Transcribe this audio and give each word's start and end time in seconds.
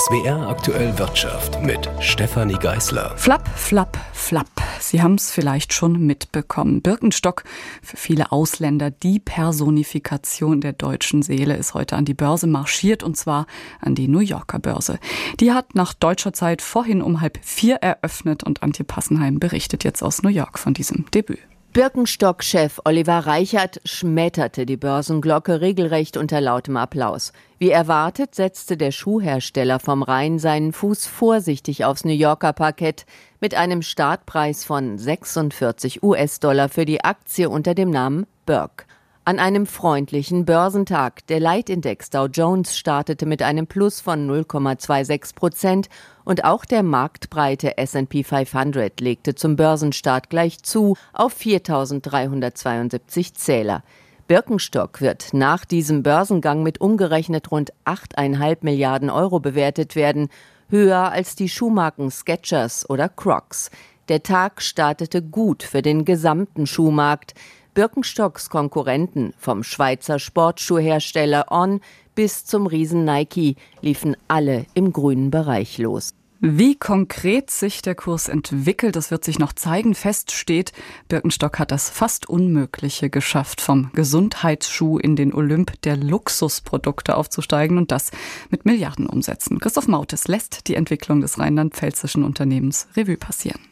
SWR 0.00 0.48
aktuell 0.48 0.98
Wirtschaft 0.98 1.60
mit 1.62 1.86
Stefanie 2.00 2.54
Geißler. 2.54 3.12
Flapp, 3.18 3.46
flapp, 3.54 3.98
flapp. 4.14 4.48
Sie 4.80 5.02
haben 5.02 5.16
es 5.16 5.30
vielleicht 5.30 5.74
schon 5.74 6.06
mitbekommen. 6.06 6.80
Birkenstock, 6.80 7.44
für 7.82 7.98
viele 7.98 8.32
Ausländer 8.32 8.90
die 8.90 9.20
Personifikation 9.20 10.62
der 10.62 10.72
deutschen 10.72 11.20
Seele, 11.20 11.54
ist 11.54 11.74
heute 11.74 11.96
an 11.96 12.06
die 12.06 12.14
Börse 12.14 12.46
marschiert 12.46 13.02
und 13.02 13.18
zwar 13.18 13.46
an 13.78 13.94
die 13.94 14.08
New 14.08 14.20
Yorker 14.20 14.58
Börse. 14.58 14.98
Die 15.38 15.52
hat 15.52 15.74
nach 15.74 15.92
deutscher 15.92 16.32
Zeit 16.32 16.62
vorhin 16.62 17.02
um 17.02 17.20
halb 17.20 17.38
vier 17.42 17.76
eröffnet 17.76 18.42
und 18.42 18.62
Antje 18.62 18.86
Passenheim 18.86 19.38
berichtet 19.38 19.84
jetzt 19.84 20.02
aus 20.02 20.22
New 20.22 20.30
York 20.30 20.58
von 20.58 20.72
diesem 20.72 21.10
Debüt. 21.10 21.40
Birkenstock-Chef 21.72 22.80
Oliver 22.84 23.20
Reichert 23.26 23.80
schmetterte 23.84 24.66
die 24.66 24.76
Börsenglocke 24.76 25.60
regelrecht 25.60 26.16
unter 26.16 26.40
lautem 26.40 26.76
Applaus. 26.76 27.32
Wie 27.58 27.70
erwartet 27.70 28.34
setzte 28.34 28.76
der 28.76 28.90
Schuhhersteller 28.90 29.78
vom 29.78 30.02
Rhein 30.02 30.40
seinen 30.40 30.72
Fuß 30.72 31.06
vorsichtig 31.06 31.84
aufs 31.84 32.04
New 32.04 32.12
Yorker 32.12 32.54
Parkett 32.54 33.06
mit 33.38 33.54
einem 33.54 33.82
Startpreis 33.82 34.64
von 34.64 34.98
46 34.98 36.02
US-Dollar 36.02 36.68
für 36.68 36.86
die 36.86 37.04
Aktie 37.04 37.48
unter 37.48 37.76
dem 37.76 37.90
Namen 37.90 38.26
Burke. 38.46 38.86
An 39.26 39.38
einem 39.38 39.66
freundlichen 39.66 40.46
Börsentag. 40.46 41.26
Der 41.26 41.40
Leitindex 41.40 42.08
Dow 42.08 42.24
Jones 42.24 42.78
startete 42.78 43.26
mit 43.26 43.42
einem 43.42 43.66
Plus 43.66 44.00
von 44.00 44.26
0,26 44.26 45.34
Prozent 45.34 45.90
und 46.24 46.44
auch 46.44 46.64
der 46.64 46.82
marktbreite 46.82 47.76
S&P 47.76 48.24
500 48.24 48.98
legte 48.98 49.34
zum 49.34 49.56
Börsenstart 49.56 50.30
gleich 50.30 50.62
zu 50.62 50.96
auf 51.12 51.38
4.372 51.38 53.34
Zähler. 53.34 53.84
Birkenstock 54.26 55.02
wird 55.02 55.34
nach 55.34 55.66
diesem 55.66 56.02
Börsengang 56.02 56.62
mit 56.62 56.80
umgerechnet 56.80 57.50
rund 57.50 57.74
8,5 57.84 58.58
Milliarden 58.62 59.10
Euro 59.10 59.38
bewertet 59.38 59.96
werden, 59.96 60.30
höher 60.70 61.12
als 61.12 61.36
die 61.36 61.50
Schuhmarken 61.50 62.10
Skechers 62.10 62.88
oder 62.88 63.10
Crocs. 63.10 63.70
Der 64.08 64.22
Tag 64.22 64.62
startete 64.62 65.22
gut 65.22 65.62
für 65.62 65.82
den 65.82 66.04
gesamten 66.04 66.66
Schuhmarkt. 66.66 67.34
Birkenstocks 67.80 68.50
Konkurrenten 68.50 69.32
vom 69.38 69.62
Schweizer 69.62 70.18
Sportschuhhersteller 70.18 71.46
On 71.50 71.80
bis 72.14 72.44
zum 72.44 72.66
Riesen 72.66 73.06
Nike 73.06 73.56
liefen 73.80 74.18
alle 74.28 74.66
im 74.74 74.92
grünen 74.92 75.30
Bereich 75.30 75.78
los. 75.78 76.10
Wie 76.40 76.78
konkret 76.78 77.50
sich 77.50 77.80
der 77.80 77.94
Kurs 77.94 78.28
entwickelt, 78.28 78.96
das 78.96 79.10
wird 79.10 79.24
sich 79.24 79.38
noch 79.38 79.54
zeigen. 79.54 79.94
Fest 79.94 80.32
steht, 80.32 80.74
Birkenstock 81.08 81.58
hat 81.58 81.70
das 81.70 81.88
fast 81.88 82.28
Unmögliche 82.28 83.08
geschafft, 83.08 83.62
vom 83.62 83.90
Gesundheitsschuh 83.94 84.98
in 84.98 85.16
den 85.16 85.32
Olymp 85.32 85.80
der 85.80 85.96
Luxusprodukte 85.96 87.16
aufzusteigen 87.16 87.78
und 87.78 87.90
das 87.90 88.10
mit 88.50 88.66
Milliardenumsätzen. 88.66 89.58
Christoph 89.58 89.88
Mautes 89.88 90.28
lässt 90.28 90.68
die 90.68 90.74
Entwicklung 90.74 91.22
des 91.22 91.38
rheinland-pfälzischen 91.38 92.24
Unternehmens 92.24 92.88
Revue 92.94 93.16
passieren. 93.16 93.69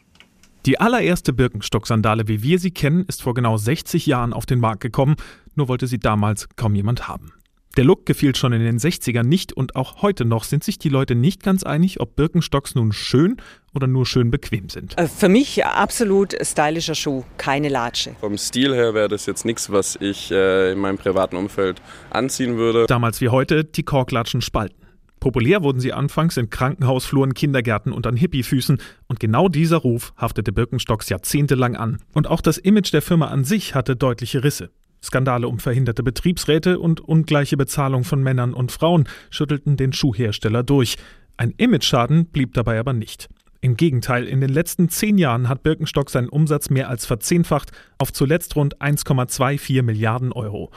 Die 0.65 0.79
allererste 0.79 1.31
Birkenstock-Sandale, 1.31 2.27
wie 2.27 2.43
wir 2.43 2.59
sie 2.59 2.71
kennen, 2.71 3.05
ist 3.07 3.21
vor 3.21 3.33
genau 3.33 3.55
60 3.55 4.05
Jahren 4.05 4.33
auf 4.33 4.45
den 4.45 4.59
Markt 4.59 4.81
gekommen, 4.81 5.15
nur 5.55 5.69
wollte 5.69 5.87
sie 5.87 5.99
damals 5.99 6.49
kaum 6.57 6.75
jemand 6.75 7.07
haben. 7.07 7.31
Der 7.77 7.85
Look 7.85 8.05
gefiel 8.05 8.35
schon 8.35 8.51
in 8.51 8.61
den 8.61 8.77
60ern 8.77 9.23
nicht 9.23 9.53
und 9.53 9.75
auch 9.75 10.01
heute 10.01 10.25
noch 10.25 10.43
sind 10.43 10.63
sich 10.63 10.79
die 10.79 10.89
Leute 10.89 11.15
nicht 11.15 11.43
ganz 11.43 11.63
einig, 11.63 12.01
ob 12.01 12.15
Birkenstocks 12.15 12.75
nun 12.75 12.91
schön 12.91 13.37
oder 13.73 13.87
nur 13.87 14.05
schön 14.05 14.31
bequem 14.31 14.69
sind. 14.69 14.97
Äh, 14.97 15.07
für 15.07 15.29
mich 15.29 15.65
absolut 15.65 16.35
stylischer 16.41 16.95
Schuh, 16.95 17.23
keine 17.37 17.69
Latsche. 17.69 18.15
Vom 18.19 18.37
Stil 18.37 18.73
her 18.73 18.93
wäre 18.93 19.07
das 19.07 19.27
jetzt 19.27 19.45
nichts, 19.45 19.71
was 19.71 19.97
ich 20.01 20.31
äh, 20.31 20.73
in 20.73 20.79
meinem 20.79 20.97
privaten 20.97 21.37
Umfeld 21.37 21.81
anziehen 22.09 22.57
würde. 22.57 22.85
Damals 22.87 23.21
wie 23.21 23.29
heute 23.29 23.63
die 23.63 23.83
Korklatschen 23.83 24.41
spalten. 24.41 24.78
Populär 25.19 25.63
wurden 25.63 25.79
sie 25.79 25.93
anfangs 25.93 26.37
in 26.37 26.49
Krankenhausfluren, 26.49 27.33
Kindergärten 27.33 27.91
und 27.91 28.07
an 28.07 28.15
Hippiefüßen 28.15 28.79
und 29.07 29.19
genau 29.19 29.49
dieser 29.49 29.77
Ruf 29.77 30.13
haftete 30.15 30.51
Birkenstocks 30.51 31.09
jahrzehntelang 31.09 31.75
an. 31.75 31.97
Und 32.13 32.27
auch 32.27 32.41
das 32.41 32.57
Image 32.57 32.93
der 32.93 33.01
Firma 33.01 33.27
an 33.27 33.43
sich 33.43 33.75
hatte 33.75 33.95
deutliche 33.95 34.43
Risse. 34.43 34.69
Skandale 35.03 35.47
um 35.47 35.59
verhinderte 35.59 36.03
Betriebsräte 36.03 36.79
und 36.79 37.01
ungleiche 37.01 37.57
Bezahlung 37.57 38.03
von 38.03 38.21
Männern 38.21 38.53
und 38.53 38.71
Frauen 38.71 39.07
schüttelten 39.29 39.77
den 39.77 39.93
Schuhhersteller 39.93 40.63
durch. 40.63 40.97
Ein 41.37 41.53
Imageschaden 41.57 42.25
blieb 42.27 42.53
dabei 42.53 42.79
aber 42.79 42.93
nicht. 42.93 43.29
Im 43.61 43.75
Gegenteil, 43.75 44.25
in 44.25 44.39
den 44.39 44.49
letzten 44.49 44.87
zehn 44.87 45.17
Jahren 45.17 45.49
hat 45.49 45.63
Birkenstock 45.63 46.09
seinen 46.09 46.29
Umsatz 46.29 46.69
mehr 46.69 46.87
als 46.87 47.05
verzehnfacht 47.05 47.71
auf 47.97 48.13
zuletzt 48.13 48.55
rund 48.55 48.81
1,24 48.81 49.83
Milliarden 49.83 50.31
Euro. 50.31 50.71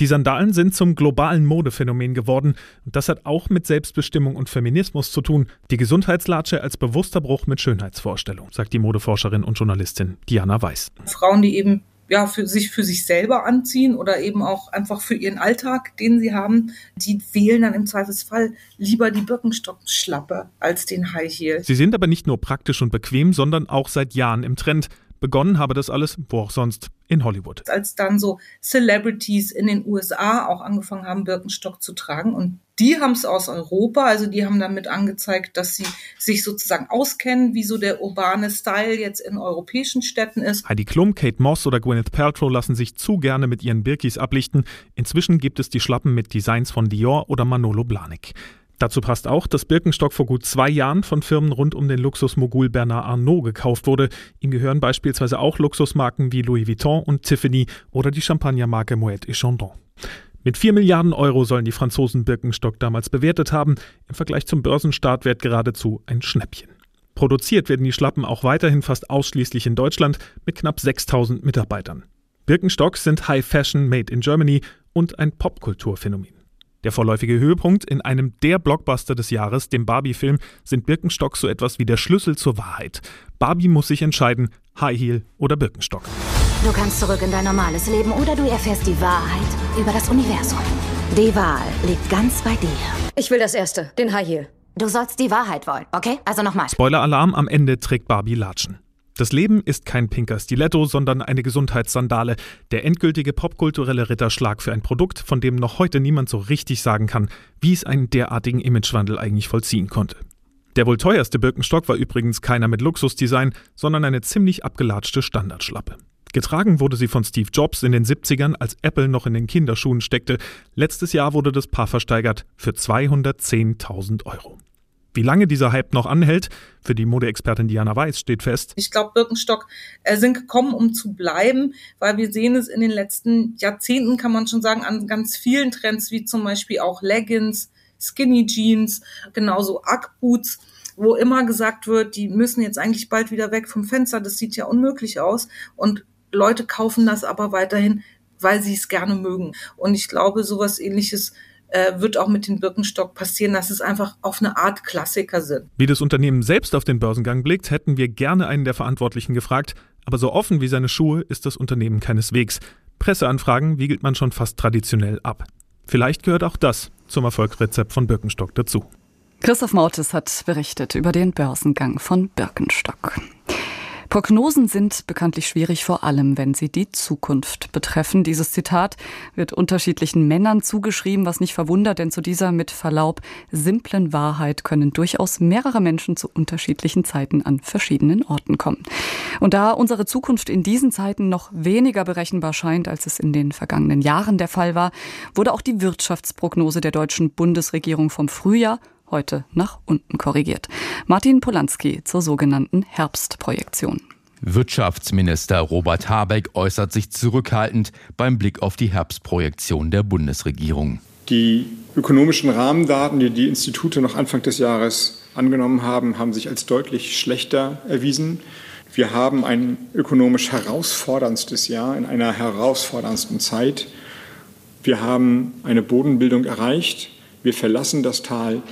Die 0.00 0.06
Sandalen 0.06 0.54
sind 0.54 0.74
zum 0.74 0.94
globalen 0.94 1.44
Modephänomen 1.44 2.14
geworden 2.14 2.54
und 2.86 2.96
das 2.96 3.10
hat 3.10 3.26
auch 3.26 3.50
mit 3.50 3.66
Selbstbestimmung 3.66 4.34
und 4.34 4.48
Feminismus 4.48 5.12
zu 5.12 5.20
tun. 5.20 5.46
Die 5.70 5.76
Gesundheitslatsche 5.76 6.62
als 6.62 6.78
bewusster 6.78 7.20
Bruch 7.20 7.46
mit 7.46 7.60
Schönheitsvorstellung, 7.60 8.48
sagt 8.50 8.72
die 8.72 8.78
Modeforscherin 8.78 9.44
und 9.44 9.58
Journalistin 9.58 10.16
Diana 10.26 10.62
Weiß. 10.62 10.90
Frauen, 11.04 11.42
die 11.42 11.54
eben 11.54 11.82
ja, 12.08 12.26
für 12.26 12.46
sich, 12.46 12.70
für 12.70 12.82
sich 12.82 13.04
selber 13.04 13.44
anziehen 13.44 13.94
oder 13.94 14.20
eben 14.20 14.42
auch 14.42 14.72
einfach 14.72 15.02
für 15.02 15.14
ihren 15.14 15.36
Alltag, 15.36 15.96
den 15.98 16.18
sie 16.18 16.32
haben, 16.32 16.72
die 16.96 17.20
wählen 17.32 17.60
dann 17.60 17.74
im 17.74 17.86
Zweifelsfall 17.86 18.54
lieber 18.78 19.10
die 19.10 19.20
Birkenstock-Schlappe 19.20 20.48
als 20.58 20.86
den 20.86 21.12
High 21.12 21.30
Heel. 21.30 21.62
Sie 21.62 21.74
sind 21.74 21.94
aber 21.94 22.06
nicht 22.06 22.26
nur 22.26 22.40
praktisch 22.40 22.80
und 22.80 22.90
bequem, 22.90 23.34
sondern 23.34 23.68
auch 23.68 23.88
seit 23.88 24.14
Jahren 24.14 24.44
im 24.44 24.56
Trend. 24.56 24.88
Begonnen 25.20 25.58
habe 25.58 25.74
das 25.74 25.90
alles, 25.90 26.16
wo 26.28 26.40
auch 26.40 26.50
sonst, 26.50 26.88
in 27.06 27.24
Hollywood. 27.24 27.68
Als 27.68 27.94
dann 27.94 28.18
so 28.18 28.38
Celebrities 28.62 29.52
in 29.52 29.66
den 29.66 29.86
USA 29.86 30.46
auch 30.46 30.62
angefangen 30.62 31.04
haben, 31.04 31.24
Birkenstock 31.24 31.82
zu 31.82 31.92
tragen 31.92 32.34
und 32.34 32.60
die 32.78 32.98
haben 32.98 33.12
es 33.12 33.26
aus 33.26 33.50
Europa, 33.50 34.06
also 34.06 34.26
die 34.26 34.46
haben 34.46 34.58
damit 34.58 34.88
angezeigt, 34.88 35.58
dass 35.58 35.76
sie 35.76 35.84
sich 36.18 36.42
sozusagen 36.42 36.86
auskennen, 36.88 37.52
wie 37.52 37.62
so 37.62 37.76
der 37.76 38.00
urbane 38.00 38.50
Style 38.50 38.98
jetzt 38.98 39.20
in 39.20 39.36
europäischen 39.36 40.00
Städten 40.00 40.40
ist. 40.40 40.66
Heidi 40.66 40.86
Klum, 40.86 41.14
Kate 41.14 41.42
Moss 41.42 41.66
oder 41.66 41.78
Gwyneth 41.78 42.10
Paltrow 42.10 42.50
lassen 42.50 42.74
sich 42.74 42.94
zu 42.96 43.18
gerne 43.18 43.46
mit 43.46 43.62
ihren 43.62 43.82
Birkis 43.82 44.16
ablichten. 44.16 44.64
Inzwischen 44.94 45.38
gibt 45.38 45.60
es 45.60 45.68
die 45.68 45.80
Schlappen 45.80 46.14
mit 46.14 46.32
Designs 46.32 46.70
von 46.70 46.88
Dior 46.88 47.28
oder 47.28 47.44
Manolo 47.44 47.84
Blahnik. 47.84 48.32
Dazu 48.80 49.02
passt 49.02 49.28
auch, 49.28 49.46
dass 49.46 49.66
Birkenstock 49.66 50.14
vor 50.14 50.24
gut 50.24 50.46
zwei 50.46 50.70
Jahren 50.70 51.02
von 51.02 51.20
Firmen 51.20 51.52
rund 51.52 51.74
um 51.74 51.86
den 51.86 51.98
Luxusmogul 51.98 52.70
Bernard 52.70 53.04
Arnault 53.04 53.44
gekauft 53.44 53.86
wurde. 53.86 54.08
Ihm 54.40 54.50
gehören 54.50 54.80
beispielsweise 54.80 55.38
auch 55.38 55.58
Luxusmarken 55.58 56.32
wie 56.32 56.40
Louis 56.40 56.66
Vuitton 56.66 57.02
und 57.02 57.22
Tiffany 57.22 57.66
oder 57.90 58.10
die 58.10 58.22
Champagnermarke 58.22 58.96
Moet 58.96 59.28
et 59.28 59.36
Chandon. 59.36 59.72
Mit 60.44 60.56
4 60.56 60.72
Milliarden 60.72 61.12
Euro 61.12 61.44
sollen 61.44 61.66
die 61.66 61.72
Franzosen 61.72 62.24
Birkenstock 62.24 62.80
damals 62.80 63.10
bewertet 63.10 63.52
haben, 63.52 63.74
im 64.08 64.14
Vergleich 64.14 64.46
zum 64.46 64.62
Börsenstartwert 64.62 65.42
geradezu 65.42 66.02
ein 66.06 66.22
Schnäppchen. 66.22 66.70
Produziert 67.14 67.68
werden 67.68 67.84
die 67.84 67.92
Schlappen 67.92 68.24
auch 68.24 68.44
weiterhin 68.44 68.80
fast 68.80 69.10
ausschließlich 69.10 69.66
in 69.66 69.74
Deutschland 69.74 70.18
mit 70.46 70.56
knapp 70.56 70.80
6000 70.80 71.44
Mitarbeitern. 71.44 72.04
Birkenstocks 72.46 73.04
sind 73.04 73.28
High 73.28 73.44
Fashion 73.44 73.90
Made 73.90 74.10
in 74.10 74.20
Germany 74.20 74.62
und 74.94 75.18
ein 75.18 75.32
Popkulturphänomen. 75.32 76.39
Der 76.84 76.92
vorläufige 76.92 77.38
Höhepunkt 77.38 77.84
in 77.84 78.00
einem 78.00 78.32
der 78.42 78.58
Blockbuster 78.58 79.14
des 79.14 79.30
Jahres, 79.30 79.68
dem 79.68 79.84
Barbie-Film, 79.84 80.38
sind 80.64 80.86
Birkenstock 80.86 81.36
so 81.36 81.46
etwas 81.46 81.78
wie 81.78 81.84
der 81.84 81.98
Schlüssel 81.98 82.36
zur 82.36 82.56
Wahrheit. 82.56 83.02
Barbie 83.38 83.68
muss 83.68 83.88
sich 83.88 84.02
entscheiden, 84.02 84.48
High 84.80 84.98
Heel 84.98 85.26
oder 85.36 85.56
Birkenstock. 85.56 86.02
Du 86.64 86.72
kannst 86.72 87.00
zurück 87.00 87.20
in 87.22 87.30
dein 87.30 87.44
normales 87.44 87.86
Leben 87.86 88.12
oder 88.12 88.34
du 88.34 88.48
erfährst 88.48 88.86
die 88.86 88.98
Wahrheit 89.00 89.48
über 89.78 89.92
das 89.92 90.08
Universum. 90.08 90.58
Die 91.16 91.34
Wahl 91.34 91.62
liegt 91.86 92.08
ganz 92.08 92.42
bei 92.42 92.54
dir. 92.56 92.68
Ich 93.16 93.30
will 93.30 93.38
das 93.38 93.54
Erste, 93.54 93.92
den 93.98 94.12
High 94.12 94.26
Heel. 94.26 94.48
Du 94.76 94.88
sollst 94.88 95.18
die 95.18 95.30
Wahrheit 95.30 95.66
wollen, 95.66 95.84
okay? 95.92 96.18
Also 96.24 96.42
nochmal. 96.42 96.68
Spoiler-Alarm, 96.68 97.34
am 97.34 97.48
Ende 97.48 97.80
trägt 97.80 98.08
Barbie 98.08 98.34
Latschen. 98.34 98.78
Das 99.20 99.32
Leben 99.32 99.60
ist 99.62 99.84
kein 99.84 100.08
pinker 100.08 100.38
Stiletto, 100.38 100.86
sondern 100.86 101.20
eine 101.20 101.42
Gesundheitssandale. 101.42 102.36
Der 102.70 102.86
endgültige 102.86 103.34
popkulturelle 103.34 104.08
Ritterschlag 104.08 104.62
für 104.62 104.72
ein 104.72 104.80
Produkt, 104.80 105.18
von 105.18 105.42
dem 105.42 105.56
noch 105.56 105.78
heute 105.78 106.00
niemand 106.00 106.30
so 106.30 106.38
richtig 106.38 106.80
sagen 106.80 107.06
kann, 107.06 107.28
wie 107.60 107.74
es 107.74 107.84
einen 107.84 108.08
derartigen 108.08 108.60
Imagewandel 108.60 109.18
eigentlich 109.18 109.46
vollziehen 109.46 109.88
konnte. 109.88 110.16
Der 110.76 110.86
wohl 110.86 110.96
teuerste 110.96 111.38
Birkenstock 111.38 111.86
war 111.90 111.96
übrigens 111.96 112.40
keiner 112.40 112.66
mit 112.66 112.80
Luxusdesign, 112.80 113.52
sondern 113.74 114.06
eine 114.06 114.22
ziemlich 114.22 114.64
abgelatschte 114.64 115.20
Standardschlappe. 115.20 115.98
Getragen 116.32 116.80
wurde 116.80 116.96
sie 116.96 117.06
von 117.06 117.22
Steve 117.22 117.50
Jobs 117.52 117.82
in 117.82 117.92
den 117.92 118.06
70ern, 118.06 118.54
als 118.54 118.78
Apple 118.80 119.08
noch 119.08 119.26
in 119.26 119.34
den 119.34 119.46
Kinderschuhen 119.46 120.00
steckte. 120.00 120.38
Letztes 120.76 121.12
Jahr 121.12 121.34
wurde 121.34 121.52
das 121.52 121.66
Paar 121.66 121.88
versteigert 121.88 122.46
für 122.56 122.70
210.000 122.70 124.24
Euro. 124.24 124.56
Wie 125.12 125.22
lange 125.22 125.46
dieser 125.46 125.72
Hype 125.72 125.92
noch 125.92 126.06
anhält, 126.06 126.48
für 126.82 126.94
die 126.94 127.06
Modeexpertin 127.06 127.68
Diana 127.68 127.96
Weiß 127.96 128.18
steht 128.18 128.42
fest. 128.42 128.72
Ich 128.76 128.90
glaube, 128.90 129.10
Birkenstock 129.14 129.66
äh, 130.02 130.16
sind 130.16 130.34
gekommen, 130.34 130.72
um 130.72 130.94
zu 130.94 131.12
bleiben, 131.12 131.74
weil 131.98 132.16
wir 132.16 132.32
sehen 132.32 132.54
es 132.54 132.68
in 132.68 132.80
den 132.80 132.90
letzten 132.90 133.56
Jahrzehnten, 133.58 134.16
kann 134.16 134.32
man 134.32 134.46
schon 134.46 134.62
sagen, 134.62 134.82
an 134.82 135.06
ganz 135.06 135.36
vielen 135.36 135.70
Trends, 135.70 136.10
wie 136.10 136.24
zum 136.24 136.44
Beispiel 136.44 136.80
auch 136.80 137.02
Leggings, 137.02 137.70
Skinny 137.98 138.46
Jeans, 138.46 139.02
genauso 139.32 139.82
Ugg 139.82 140.10
Boots 140.20 140.58
wo 140.96 141.14
immer 141.14 141.44
gesagt 141.46 141.86
wird, 141.86 142.14
die 142.14 142.28
müssen 142.28 142.60
jetzt 142.60 142.78
eigentlich 142.78 143.08
bald 143.08 143.30
wieder 143.30 143.50
weg 143.50 143.68
vom 143.68 143.84
Fenster, 143.84 144.20
das 144.20 144.36
sieht 144.36 144.54
ja 144.56 144.66
unmöglich 144.66 145.18
aus. 145.18 145.48
Und 145.74 146.04
Leute 146.30 146.66
kaufen 146.66 147.06
das 147.06 147.24
aber 147.24 147.52
weiterhin, 147.52 148.02
weil 148.38 148.62
sie 148.62 148.74
es 148.74 148.88
gerne 148.88 149.14
mögen. 149.14 149.52
Und 149.78 149.94
ich 149.94 150.08
glaube, 150.08 150.44
sowas 150.44 150.78
ähnliches 150.78 151.32
äh, 151.70 152.00
wird 152.00 152.16
auch 152.16 152.28
mit 152.28 152.46
den 152.46 152.60
Birkenstock 152.60 153.14
passieren, 153.14 153.52
dass 153.52 153.70
es 153.70 153.80
einfach 153.80 154.16
auf 154.22 154.40
eine 154.40 154.56
Art 154.56 154.84
Klassiker 154.84 155.40
sind. 155.40 155.68
Wie 155.76 155.86
das 155.86 156.00
Unternehmen 156.00 156.42
selbst 156.42 156.74
auf 156.74 156.84
den 156.84 156.98
Börsengang 156.98 157.42
blickt, 157.42 157.70
hätten 157.70 157.96
wir 157.96 158.08
gerne 158.08 158.46
einen 158.46 158.64
der 158.64 158.74
Verantwortlichen 158.74 159.34
gefragt, 159.34 159.74
aber 160.04 160.18
so 160.18 160.32
offen 160.32 160.60
wie 160.60 160.68
seine 160.68 160.88
Schuhe 160.88 161.22
ist 161.22 161.46
das 161.46 161.56
Unternehmen 161.56 162.00
keineswegs. 162.00 162.60
Presseanfragen 162.98 163.78
wiegelt 163.78 164.02
man 164.02 164.14
schon 164.14 164.32
fast 164.32 164.58
traditionell 164.58 165.20
ab. 165.22 165.44
Vielleicht 165.86 166.22
gehört 166.22 166.44
auch 166.44 166.56
das 166.56 166.90
zum 167.08 167.24
Erfolgsrezept 167.24 167.92
von 167.92 168.06
Birkenstock 168.06 168.54
dazu. 168.54 168.84
Christoph 169.40 169.72
Mautes 169.72 170.12
hat 170.12 170.42
berichtet 170.44 170.94
über 170.94 171.12
den 171.12 171.32
Börsengang 171.32 171.98
von 171.98 172.28
Birkenstock. 172.28 173.14
Prognosen 174.10 174.66
sind 174.66 175.06
bekanntlich 175.06 175.46
schwierig, 175.46 175.84
vor 175.84 176.02
allem 176.02 176.36
wenn 176.36 176.52
sie 176.52 176.68
die 176.68 176.90
Zukunft 176.90 177.70
betreffen. 177.70 178.24
Dieses 178.24 178.50
Zitat 178.50 178.96
wird 179.36 179.52
unterschiedlichen 179.52 180.26
Männern 180.26 180.62
zugeschrieben, 180.62 181.26
was 181.26 181.38
nicht 181.38 181.54
verwundert, 181.54 182.00
denn 182.00 182.10
zu 182.10 182.20
dieser 182.20 182.50
mit 182.50 182.72
Verlaub 182.72 183.20
simplen 183.52 184.12
Wahrheit 184.12 184.64
können 184.64 184.92
durchaus 184.92 185.38
mehrere 185.38 185.80
Menschen 185.80 186.16
zu 186.16 186.28
unterschiedlichen 186.28 187.04
Zeiten 187.04 187.42
an 187.42 187.60
verschiedenen 187.60 188.24
Orten 188.24 188.58
kommen. 188.58 188.82
Und 189.38 189.54
da 189.54 189.70
unsere 189.70 190.06
Zukunft 190.06 190.50
in 190.50 190.64
diesen 190.64 190.90
Zeiten 190.90 191.28
noch 191.28 191.48
weniger 191.52 192.04
berechenbar 192.04 192.52
scheint, 192.52 192.88
als 192.88 193.06
es 193.06 193.20
in 193.20 193.32
den 193.32 193.52
vergangenen 193.52 194.02
Jahren 194.02 194.38
der 194.38 194.48
Fall 194.48 194.74
war, 194.74 194.90
wurde 195.36 195.52
auch 195.52 195.60
die 195.60 195.80
Wirtschaftsprognose 195.80 196.80
der 196.80 196.90
deutschen 196.90 197.30
Bundesregierung 197.30 198.10
vom 198.10 198.28
Frühjahr 198.28 198.80
heute 199.10 199.44
nach 199.52 199.78
unten 199.84 200.18
korrigiert. 200.18 200.68
Martin 201.06 201.40
Polanski 201.40 202.02
zur 202.04 202.22
sogenannten 202.22 202.82
Herbstprojektion. 202.82 204.00
Wirtschaftsminister 204.42 205.60
Robert 205.60 206.08
Habeck 206.08 206.50
äußert 206.54 206.92
sich 206.92 207.10
zurückhaltend 207.10 207.92
beim 208.16 208.38
Blick 208.38 208.62
auf 208.62 208.76
die 208.76 208.86
Herbstprojektion 208.86 209.90
der 209.90 210.02
Bundesregierung. 210.02 211.00
Die 211.28 211.66
ökonomischen 211.94 212.50
Rahmendaten, 212.50 213.20
die 213.20 213.30
die 213.30 213.48
Institute 213.48 214.00
noch 214.00 214.16
Anfang 214.16 214.42
des 214.42 214.58
Jahres 214.58 215.22
angenommen 215.34 215.82
haben, 215.82 216.18
haben 216.18 216.32
sich 216.32 216.48
als 216.48 216.66
deutlich 216.66 217.18
schlechter 217.18 217.82
erwiesen. 217.86 218.40
Wir 218.92 219.12
haben 219.12 219.44
ein 219.44 219.76
ökonomisch 219.94 220.50
herausforderndstes 220.50 221.68
Jahr 221.68 221.96
in 221.96 222.06
einer 222.06 222.32
herausforderndsten 222.32 223.38
Zeit. 223.38 223.86
Wir 224.82 225.02
haben 225.02 225.52
eine 225.62 225.82
Bodenbildung 225.82 226.44
erreicht. 226.44 227.10
Wir 227.42 227.54
verlassen 227.54 228.02
das 228.02 228.22
Tal 228.22 228.62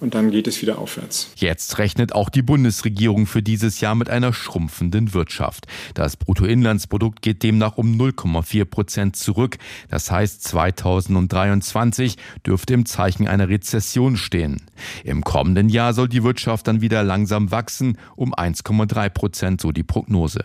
und 0.00 0.14
dann 0.14 0.30
geht 0.30 0.46
es 0.46 0.60
wieder 0.62 0.78
aufwärts. 0.78 1.30
Jetzt 1.36 1.78
rechnet 1.78 2.14
auch 2.14 2.28
die 2.28 2.42
Bundesregierung 2.42 3.26
für 3.26 3.42
dieses 3.42 3.80
Jahr 3.80 3.94
mit 3.94 4.10
einer 4.10 4.32
schrumpfenden 4.32 5.14
Wirtschaft. 5.14 5.66
Das 5.94 6.16
Bruttoinlandsprodukt 6.16 7.22
geht 7.22 7.42
demnach 7.42 7.76
um 7.76 7.98
0,4 7.98 8.64
Prozent 8.64 9.16
zurück. 9.16 9.58
Das 9.88 10.10
heißt, 10.10 10.42
2023 10.44 12.16
dürfte 12.46 12.74
im 12.74 12.86
Zeichen 12.86 13.28
einer 13.28 13.48
Rezession 13.48 14.16
stehen. 14.16 14.62
Im 15.04 15.22
kommenden 15.22 15.68
Jahr 15.68 15.94
soll 15.94 16.08
die 16.08 16.22
Wirtschaft 16.22 16.68
dann 16.68 16.80
wieder 16.80 17.02
langsam 17.02 17.50
wachsen, 17.50 17.98
um 18.16 18.34
1,3 18.34 19.08
Prozent, 19.08 19.60
so 19.60 19.72
die 19.72 19.84
Prognose. 19.84 20.44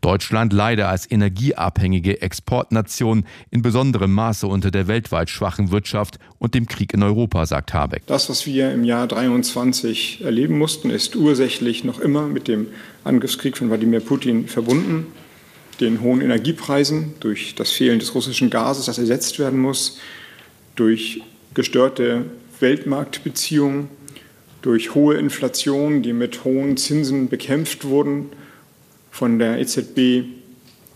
Deutschland 0.00 0.52
leide 0.52 0.88
als 0.88 1.10
energieabhängige 1.10 2.22
Exportnation 2.22 3.24
in 3.50 3.62
besonderem 3.62 4.12
Maße 4.12 4.46
unter 4.46 4.70
der 4.70 4.88
weltweit 4.88 5.30
schwachen 5.30 5.70
Wirtschaft 5.70 6.18
und 6.38 6.54
dem 6.54 6.66
Krieg 6.66 6.94
in 6.94 7.02
Europa, 7.02 7.46
sagt 7.46 7.74
Habeck. 7.74 8.06
Das, 8.06 8.28
was 8.28 8.46
wir 8.46 8.72
im 8.72 8.84
Jahr 8.84 9.06
23 9.06 10.22
erleben 10.24 10.58
mussten, 10.58 10.90
ist 10.90 11.16
ursächlich 11.16 11.84
noch 11.84 12.00
immer 12.00 12.26
mit 12.26 12.48
dem 12.48 12.68
Angriffskrieg 13.04 13.56
von 13.56 13.68
Wladimir 13.70 14.00
Putin 14.00 14.48
verbunden, 14.48 15.06
den 15.80 16.00
hohen 16.00 16.20
Energiepreisen 16.20 17.14
durch 17.20 17.54
das 17.54 17.70
Fehlen 17.70 17.98
des 17.98 18.14
russischen 18.14 18.50
Gases, 18.50 18.86
das 18.86 18.98
ersetzt 18.98 19.38
werden 19.38 19.60
muss, 19.60 19.98
durch 20.76 21.22
gestörte 21.54 22.26
Weltmarktbeziehungen, 22.60 23.88
durch 24.62 24.94
hohe 24.94 25.16
Inflation, 25.16 26.02
die 26.02 26.12
mit 26.12 26.44
hohen 26.44 26.76
Zinsen 26.76 27.28
bekämpft 27.28 27.84
wurden 27.84 28.30
von 29.20 29.38
der 29.38 29.60
EZB 29.60 30.24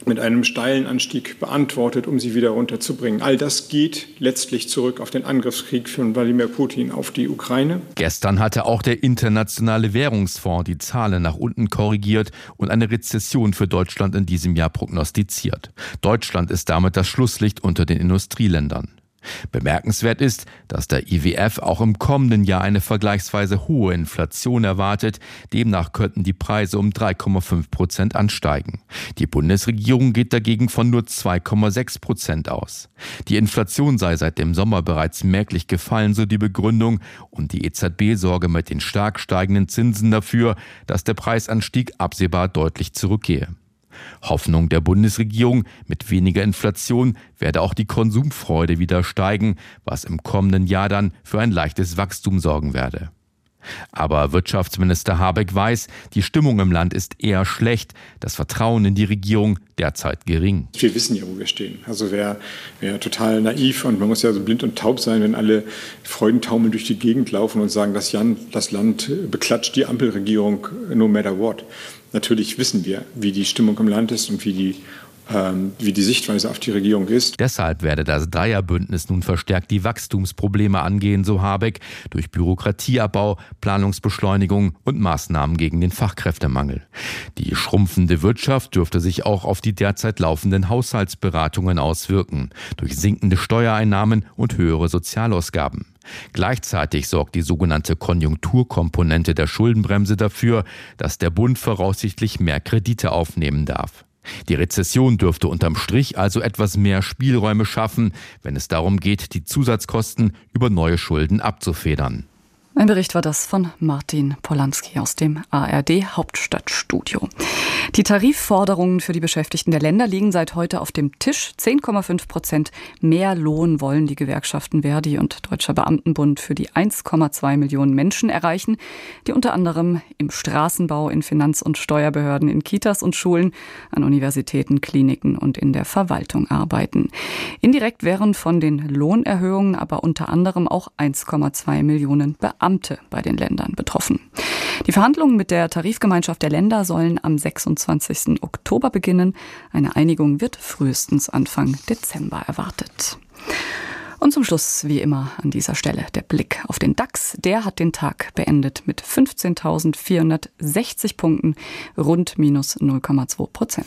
mit 0.06 0.18
einem 0.18 0.44
steilen 0.44 0.86
Anstieg 0.86 1.38
beantwortet, 1.40 2.06
um 2.06 2.18
sie 2.18 2.34
wieder 2.34 2.50
runterzubringen. 2.50 3.20
All 3.20 3.36
das 3.36 3.68
geht 3.68 4.08
letztlich 4.18 4.70
zurück 4.70 4.98
auf 4.98 5.10
den 5.10 5.26
Angriffskrieg 5.26 5.90
von 5.90 6.16
Wladimir 6.16 6.48
Putin 6.48 6.90
auf 6.90 7.10
die 7.10 7.28
Ukraine. 7.28 7.82
Gestern 7.96 8.38
hatte 8.38 8.64
auch 8.64 8.80
der 8.80 9.02
Internationale 9.02 9.92
Währungsfonds 9.92 10.64
die 10.64 10.78
Zahlen 10.78 11.22
nach 11.22 11.36
unten 11.36 11.68
korrigiert 11.68 12.30
und 12.56 12.70
eine 12.70 12.90
Rezession 12.90 13.52
für 13.52 13.68
Deutschland 13.68 14.14
in 14.14 14.24
diesem 14.24 14.56
Jahr 14.56 14.70
prognostiziert. 14.70 15.72
Deutschland 16.00 16.50
ist 16.50 16.70
damit 16.70 16.96
das 16.96 17.06
Schlusslicht 17.06 17.62
unter 17.62 17.84
den 17.84 17.98
Industrieländern. 17.98 18.88
Bemerkenswert 19.52 20.20
ist, 20.20 20.46
dass 20.68 20.88
der 20.88 21.10
IWF 21.10 21.58
auch 21.58 21.80
im 21.80 21.98
kommenden 21.98 22.44
Jahr 22.44 22.62
eine 22.62 22.80
vergleichsweise 22.80 23.68
hohe 23.68 23.94
Inflation 23.94 24.64
erwartet. 24.64 25.20
Demnach 25.52 25.92
könnten 25.92 26.22
die 26.22 26.32
Preise 26.32 26.78
um 26.78 26.90
3,5 26.90 27.70
Prozent 27.70 28.16
ansteigen. 28.16 28.80
Die 29.18 29.26
Bundesregierung 29.26 30.12
geht 30.12 30.32
dagegen 30.32 30.68
von 30.68 30.90
nur 30.90 31.02
2,6 31.02 32.00
Prozent 32.00 32.48
aus. 32.48 32.88
Die 33.28 33.36
Inflation 33.36 33.98
sei 33.98 34.16
seit 34.16 34.38
dem 34.38 34.54
Sommer 34.54 34.82
bereits 34.82 35.24
merklich 35.24 35.66
gefallen, 35.66 36.14
so 36.14 36.26
die 36.26 36.38
Begründung, 36.38 37.00
und 37.30 37.52
die 37.52 37.64
EZB 37.64 38.14
sorge 38.14 38.48
mit 38.48 38.70
den 38.70 38.80
stark 38.80 39.18
steigenden 39.18 39.68
Zinsen 39.68 40.10
dafür, 40.10 40.56
dass 40.86 41.04
der 41.04 41.14
Preisanstieg 41.14 41.92
absehbar 41.98 42.48
deutlich 42.48 42.92
zurückgehe. 42.92 43.48
Hoffnung 44.22 44.68
der 44.68 44.80
Bundesregierung, 44.80 45.64
mit 45.86 46.10
weniger 46.10 46.42
Inflation 46.42 47.16
werde 47.38 47.60
auch 47.60 47.74
die 47.74 47.86
Konsumfreude 47.86 48.78
wieder 48.78 49.04
steigen, 49.04 49.56
was 49.84 50.04
im 50.04 50.22
kommenden 50.22 50.66
Jahr 50.66 50.88
dann 50.88 51.12
für 51.22 51.40
ein 51.40 51.50
leichtes 51.50 51.96
Wachstum 51.96 52.38
sorgen 52.40 52.74
werde. 52.74 53.10
Aber 53.92 54.32
Wirtschaftsminister 54.32 55.18
Habeck 55.18 55.54
weiß, 55.54 55.88
die 56.14 56.22
Stimmung 56.22 56.60
im 56.60 56.72
Land 56.72 56.94
ist 56.94 57.22
eher 57.22 57.44
schlecht, 57.44 57.94
das 58.20 58.34
Vertrauen 58.34 58.84
in 58.84 58.94
die 58.94 59.04
Regierung 59.04 59.58
derzeit 59.78 60.26
gering. 60.26 60.68
Wir 60.74 60.94
wissen 60.94 61.16
ja, 61.16 61.24
wo 61.26 61.38
wir 61.38 61.46
stehen. 61.46 61.78
Also 61.86 62.12
wäre 62.12 62.36
wär 62.80 63.00
total 63.00 63.40
naiv 63.40 63.84
und 63.84 63.98
man 63.98 64.08
muss 64.08 64.22
ja 64.22 64.32
so 64.32 64.40
blind 64.40 64.62
und 64.62 64.76
taub 64.76 65.00
sein, 65.00 65.22
wenn 65.22 65.34
alle 65.34 65.64
Freudentaumel 66.02 66.70
durch 66.70 66.84
die 66.84 66.98
Gegend 66.98 67.30
laufen 67.32 67.60
und 67.60 67.70
sagen, 67.70 67.94
das, 67.94 68.12
Jan, 68.12 68.36
das 68.52 68.70
Land 68.70 69.10
beklatscht 69.30 69.74
die 69.76 69.86
Ampelregierung 69.86 70.68
no 70.92 71.08
matter 71.08 71.38
what. 71.38 71.64
Natürlich 72.14 72.58
wissen 72.58 72.84
wir, 72.84 73.04
wie 73.16 73.32
die 73.32 73.44
Stimmung 73.44 73.76
im 73.78 73.88
Land 73.88 74.12
ist 74.12 74.30
und 74.30 74.44
wie 74.44 74.52
die 74.52 74.76
ähm, 75.32 75.72
wie 75.78 75.92
die 75.92 76.02
Sichtweise 76.02 76.50
auf 76.50 76.58
die 76.58 76.70
Regierung 76.70 77.08
ist. 77.08 77.40
Deshalb 77.40 77.82
werde 77.82 78.04
das 78.04 78.28
Dreierbündnis 78.28 79.08
nun 79.08 79.22
verstärkt 79.22 79.70
die 79.70 79.82
Wachstumsprobleme 79.82 80.80
angehen, 80.80 81.24
so 81.24 81.40
Habeck, 81.40 81.80
durch 82.10 82.30
Bürokratieabbau, 82.30 83.38
Planungsbeschleunigung 83.60 84.76
und 84.84 85.00
Maßnahmen 85.00 85.56
gegen 85.56 85.80
den 85.80 85.90
Fachkräftemangel. 85.90 86.82
Die 87.38 87.54
schrumpfende 87.54 88.22
Wirtschaft 88.22 88.74
dürfte 88.74 89.00
sich 89.00 89.24
auch 89.24 89.44
auf 89.44 89.60
die 89.60 89.74
derzeit 89.74 90.20
laufenden 90.20 90.68
Haushaltsberatungen 90.68 91.78
auswirken, 91.78 92.50
durch 92.76 92.94
sinkende 92.94 93.38
Steuereinnahmen 93.38 94.26
und 94.36 94.58
höhere 94.58 94.88
Sozialausgaben. 94.88 95.86
Gleichzeitig 96.32 97.08
sorgt 97.08 97.34
die 97.34 97.42
sogenannte 97.42 97.96
Konjunkturkomponente 97.96 99.34
der 99.34 99.46
Schuldenbremse 99.46 100.16
dafür, 100.16 100.64
dass 100.96 101.18
der 101.18 101.30
Bund 101.30 101.58
voraussichtlich 101.58 102.40
mehr 102.40 102.60
Kredite 102.60 103.12
aufnehmen 103.12 103.66
darf. 103.66 104.04
Die 104.48 104.54
Rezession 104.54 105.18
dürfte 105.18 105.48
unterm 105.48 105.76
Strich 105.76 106.18
also 106.18 106.40
etwas 106.40 106.76
mehr 106.76 107.02
Spielräume 107.02 107.66
schaffen, 107.66 108.12
wenn 108.42 108.56
es 108.56 108.68
darum 108.68 108.98
geht, 108.98 109.34
die 109.34 109.44
Zusatzkosten 109.44 110.32
über 110.52 110.70
neue 110.70 110.98
Schulden 110.98 111.40
abzufedern. 111.40 112.26
Ein 112.76 112.88
Bericht 112.88 113.14
war 113.14 113.22
das 113.22 113.46
von 113.46 113.70
Martin 113.78 114.34
Polanski 114.42 114.98
aus 114.98 115.14
dem 115.14 115.44
ARD 115.50 116.16
Hauptstadtstudio. 116.16 117.28
Die 117.94 118.02
Tarifforderungen 118.02 118.98
für 118.98 119.12
die 119.12 119.20
Beschäftigten 119.20 119.70
der 119.70 119.78
Länder 119.78 120.08
liegen 120.08 120.32
seit 120.32 120.56
heute 120.56 120.80
auf 120.80 120.90
dem 120.90 121.16
Tisch. 121.20 121.52
10,5 121.56 122.26
Prozent 122.26 122.72
mehr 123.00 123.36
Lohn 123.36 123.80
wollen 123.80 124.08
die 124.08 124.16
Gewerkschaften 124.16 124.82
Verdi 124.82 125.18
und 125.18 125.48
Deutscher 125.48 125.72
Beamtenbund 125.72 126.40
für 126.40 126.56
die 126.56 126.70
1,2 126.70 127.56
Millionen 127.58 127.94
Menschen 127.94 128.28
erreichen, 128.28 128.76
die 129.28 129.32
unter 129.32 129.52
anderem 129.52 130.00
im 130.18 130.32
Straßenbau, 130.32 131.10
in 131.10 131.22
Finanz- 131.22 131.62
und 131.62 131.78
Steuerbehörden, 131.78 132.48
in 132.48 132.64
Kitas 132.64 133.04
und 133.04 133.14
Schulen, 133.14 133.52
an 133.92 134.02
Universitäten, 134.02 134.80
Kliniken 134.80 135.38
und 135.38 135.58
in 135.58 135.72
der 135.72 135.84
Verwaltung 135.84 136.50
arbeiten. 136.50 137.10
Indirekt 137.60 138.02
wären 138.02 138.34
von 138.34 138.58
den 138.58 138.88
Lohnerhöhungen 138.88 139.76
aber 139.76 140.02
unter 140.02 140.28
anderem 140.28 140.66
auch 140.66 140.88
1,2 140.98 141.84
Millionen 141.84 142.32
Beamten 142.32 142.63
Beamte 142.64 142.98
bei 143.10 143.20
den 143.20 143.36
Ländern 143.36 143.74
betroffen. 143.76 144.20
Die 144.86 144.92
Verhandlungen 144.92 145.36
mit 145.36 145.50
der 145.50 145.68
Tarifgemeinschaft 145.68 146.40
der 146.40 146.48
Länder 146.48 146.86
sollen 146.86 147.20
am 147.22 147.36
26. 147.36 148.42
Oktober 148.42 148.88
beginnen. 148.88 149.34
Eine 149.70 149.96
Einigung 149.96 150.40
wird 150.40 150.56
frühestens 150.56 151.28
Anfang 151.28 151.76
Dezember 151.90 152.40
erwartet. 152.46 153.18
Und 154.18 154.32
zum 154.32 154.44
Schluss, 154.44 154.88
wie 154.88 155.02
immer 155.02 155.30
an 155.42 155.50
dieser 155.50 155.74
Stelle, 155.74 156.06
der 156.14 156.22
Blick 156.22 156.62
auf 156.66 156.78
den 156.78 156.96
DAX. 156.96 157.36
Der 157.38 157.66
hat 157.66 157.78
den 157.78 157.92
Tag 157.92 158.32
beendet 158.34 158.84
mit 158.86 159.02
15.460 159.02 161.18
Punkten, 161.18 161.56
rund 161.98 162.38
minus 162.38 162.78
0,2 162.78 163.46
Prozent. 163.52 163.86